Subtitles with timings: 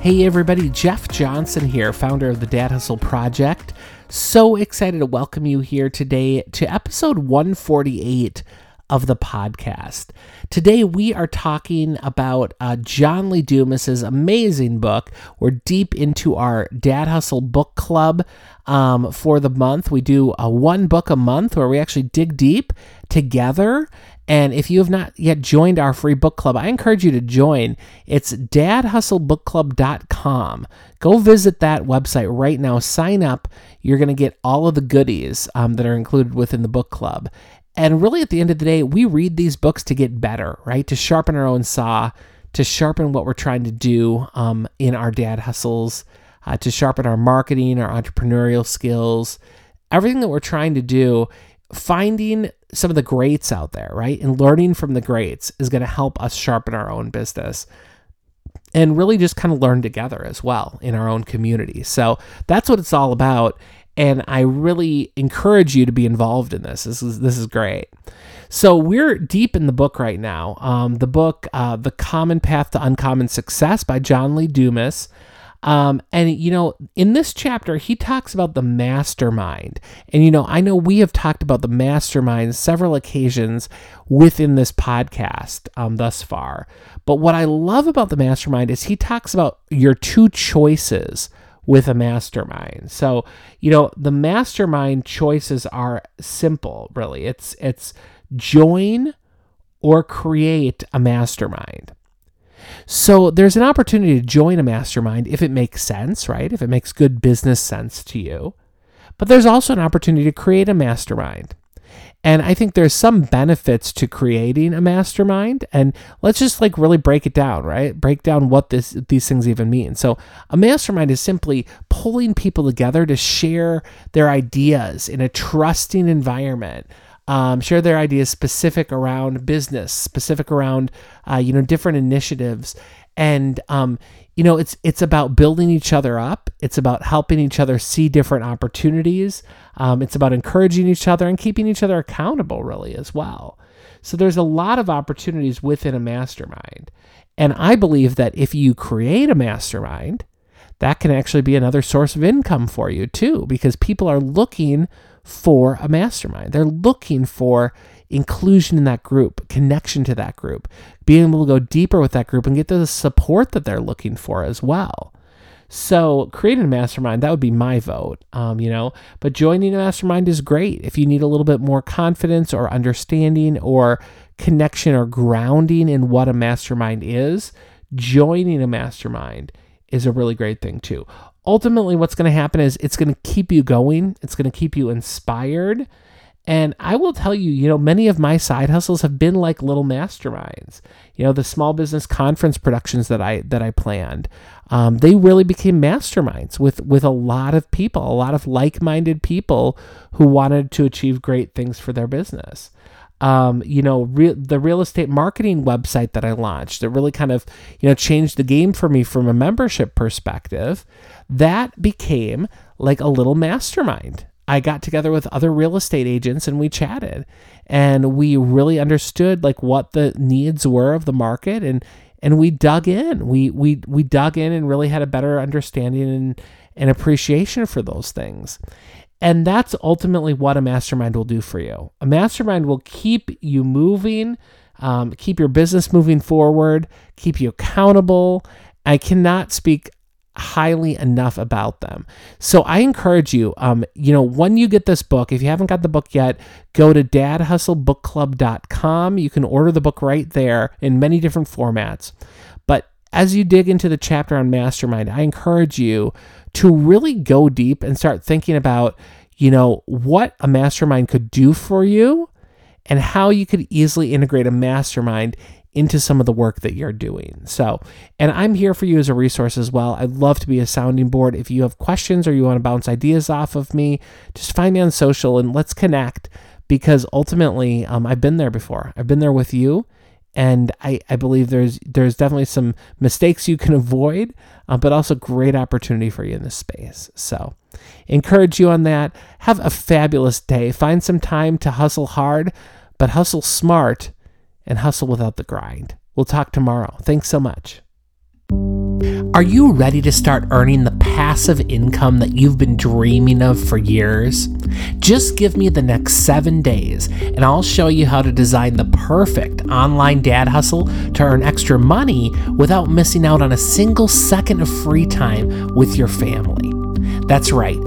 [0.00, 3.72] Hey, everybody, Jeff Johnson here, founder of the Dad Hustle Project.
[4.08, 8.44] So excited to welcome you here today to episode 148
[8.90, 10.08] of the podcast.
[10.50, 15.10] Today we are talking about uh, John Lee Dumas's amazing book.
[15.38, 18.24] We're deep into our Dad Hustle book club
[18.66, 19.90] um, for the month.
[19.90, 22.72] We do a one book a month where we actually dig deep
[23.08, 23.88] together.
[24.28, 27.22] And if you have not yet joined our free book club, I encourage you to
[27.22, 27.78] join.
[28.06, 30.66] It's dadhustlebookclub.com.
[31.00, 32.78] Go visit that website right now.
[32.78, 33.48] Sign up.
[33.80, 36.90] You're going to get all of the goodies um, that are included within the book
[36.90, 37.30] club.
[37.78, 40.58] And really, at the end of the day, we read these books to get better,
[40.66, 40.84] right?
[40.88, 42.10] To sharpen our own saw,
[42.54, 46.04] to sharpen what we're trying to do um, in our dad hustles,
[46.44, 49.38] uh, to sharpen our marketing, our entrepreneurial skills,
[49.92, 51.28] everything that we're trying to do.
[51.72, 54.18] Finding some of the greats out there, right?
[54.20, 57.66] And learning from the greats is going to help us sharpen our own business
[58.74, 61.82] and really just kind of learn together as well in our own community.
[61.82, 63.60] So that's what it's all about
[63.98, 66.84] and I really encourage you to be involved in this.
[66.84, 67.88] This is this is great.
[68.48, 70.56] So we're deep in the book right now.
[70.60, 75.08] Um, the book, uh, "The Common Path to Uncommon Success" by John Lee Dumas.
[75.64, 79.80] Um, and you know, in this chapter, he talks about the mastermind.
[80.10, 83.68] And you know, I know we have talked about the mastermind several occasions
[84.08, 86.68] within this podcast um, thus far.
[87.04, 91.30] But what I love about the mastermind is he talks about your two choices
[91.68, 92.90] with a mastermind.
[92.90, 93.26] So,
[93.60, 97.26] you know, the mastermind choices are simple, really.
[97.26, 97.92] It's it's
[98.34, 99.12] join
[99.80, 101.92] or create a mastermind.
[102.86, 106.50] So, there's an opportunity to join a mastermind if it makes sense, right?
[106.50, 108.54] If it makes good business sense to you.
[109.18, 111.54] But there's also an opportunity to create a mastermind.
[112.24, 115.64] And I think there's some benefits to creating a mastermind.
[115.72, 117.98] And let's just like really break it down, right?
[117.98, 119.94] Break down what this these things even mean.
[119.94, 120.18] So
[120.50, 126.86] a mastermind is simply pulling people together to share their ideas in a trusting environment.
[127.28, 130.90] Um, share their ideas specific around business, specific around
[131.30, 132.74] uh, you know different initiatives,
[133.18, 133.98] and um,
[134.38, 136.48] you know it's it's about building each other up.
[136.60, 139.42] It's about helping each other see different opportunities.
[139.76, 143.58] Um, it's about encouraging each other and keeping each other accountable really as well.
[144.00, 146.92] So there's a lot of opportunities within a mastermind.
[147.36, 150.24] And i believe that if you create a mastermind
[150.80, 154.88] that can actually be another source of income for you too because people are looking
[155.24, 157.72] for a mastermind they're looking for
[158.10, 160.68] inclusion in that group, connection to that group,
[161.04, 164.16] being able to go deeper with that group and get the support that they're looking
[164.16, 165.12] for as well.
[165.70, 168.94] So creating a mastermind, that would be my vote, um, you know.
[169.20, 172.72] But joining a mastermind is great if you need a little bit more confidence or
[172.72, 174.00] understanding or
[174.38, 177.52] connection or grounding in what a mastermind is.
[177.94, 179.52] Joining a mastermind
[179.90, 181.06] is a really great thing too.
[181.46, 184.16] Ultimately, what's going to happen is it's going to keep you going.
[184.20, 185.88] It's going to keep you inspired
[186.48, 189.60] and I will tell you, you know, many of my side hustles have been like
[189.60, 190.80] little masterminds.
[191.14, 194.30] You know, the small business conference productions that I that I planned,
[194.70, 199.22] um, they really became masterminds with with a lot of people, a lot of like-minded
[199.22, 199.76] people
[200.12, 202.70] who wanted to achieve great things for their business.
[203.20, 207.32] Um, you know, re- the real estate marketing website that I launched that really kind
[207.32, 207.44] of,
[207.80, 210.84] you know, changed the game for me from a membership perspective.
[211.28, 212.46] That became
[212.78, 214.26] like a little mastermind.
[214.46, 217.26] I got together with other real estate agents and we chatted
[217.66, 221.84] and we really understood like what the needs were of the market and
[222.20, 223.28] and we dug in.
[223.28, 226.40] We we we dug in and really had a better understanding and,
[226.76, 228.58] and appreciation for those things.
[229.20, 231.90] And that's ultimately what a mastermind will do for you.
[232.00, 234.38] A mastermind will keep you moving,
[234.78, 236.86] um, keep your business moving forward,
[237.16, 238.44] keep you accountable.
[238.86, 239.90] I cannot speak
[240.38, 242.06] highly enough about them.
[242.38, 245.66] So I encourage you, um, you know, when you get this book, if you haven't
[245.66, 246.38] got the book yet,
[246.74, 249.18] go to dadhustlebookclub.com.
[249.18, 252.12] You can order the book right there in many different formats.
[253.12, 256.12] As you dig into the chapter on mastermind, I encourage you
[256.54, 258.98] to really go deep and start thinking about,
[259.36, 262.28] you know, what a mastermind could do for you
[262.86, 265.36] and how you could easily integrate a mastermind
[265.74, 267.42] into some of the work that you're doing.
[267.44, 267.80] So,
[268.18, 269.94] and I'm here for you as a resource as well.
[269.94, 271.36] I'd love to be a sounding board.
[271.36, 274.00] If you have questions or you want to bounce ideas off of me,
[274.34, 276.28] just find me on social and let's connect
[276.66, 278.92] because ultimately, um, I've been there before.
[278.96, 279.86] I've been there with you.
[280.34, 284.34] And I, I believe there's there's definitely some mistakes you can avoid,
[284.68, 287.10] uh, but also great opportunity for you in this space.
[287.14, 287.54] So,
[288.06, 289.14] encourage you on that.
[289.40, 290.70] Have a fabulous day.
[290.72, 292.52] Find some time to hustle hard,
[292.98, 294.12] but hustle smart
[294.66, 295.96] and hustle without the grind.
[296.14, 296.96] We'll talk tomorrow.
[297.02, 297.80] Thanks so much.
[299.32, 303.78] Are you ready to start earning the passive income that you've been dreaming of for
[303.78, 304.48] years?
[304.98, 308.86] Just give me the next seven days and I'll show you how to design the
[308.86, 314.62] perfect online dad hustle to earn extra money without missing out on a single second
[314.62, 316.72] of free time with your family.
[317.28, 317.78] That's right.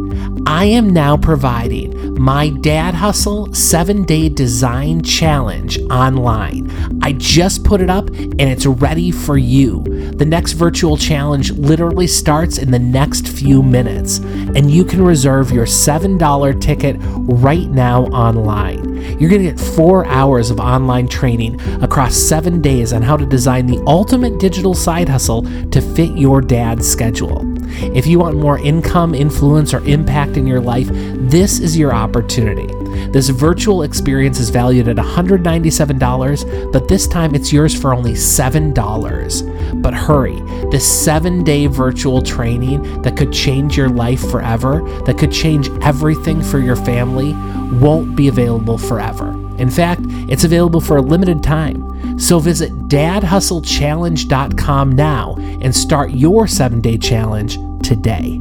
[0.45, 6.69] I am now providing my Dad Hustle 7 Day Design Challenge online.
[7.03, 9.83] I just put it up and it's ready for you.
[10.15, 15.51] The next virtual challenge literally starts in the next few minutes, and you can reserve
[15.51, 18.97] your $7 ticket right now online.
[19.19, 23.25] You're going to get four hours of online training across seven days on how to
[23.25, 27.60] design the ultimate digital side hustle to fit your dad's schedule.
[27.95, 32.67] If you want more income, influence, or impact in your life, this is your opportunity.
[33.11, 39.81] This virtual experience is valued at $197, but this time it's yours for only $7.
[39.81, 40.41] But hurry,
[40.71, 46.41] this seven day virtual training that could change your life forever, that could change everything
[46.41, 47.33] for your family,
[47.79, 49.31] won't be available forever.
[49.57, 51.90] In fact, it's available for a limited time.
[52.21, 58.39] So visit dadhustlechallenge.com now and start your seven day challenge today.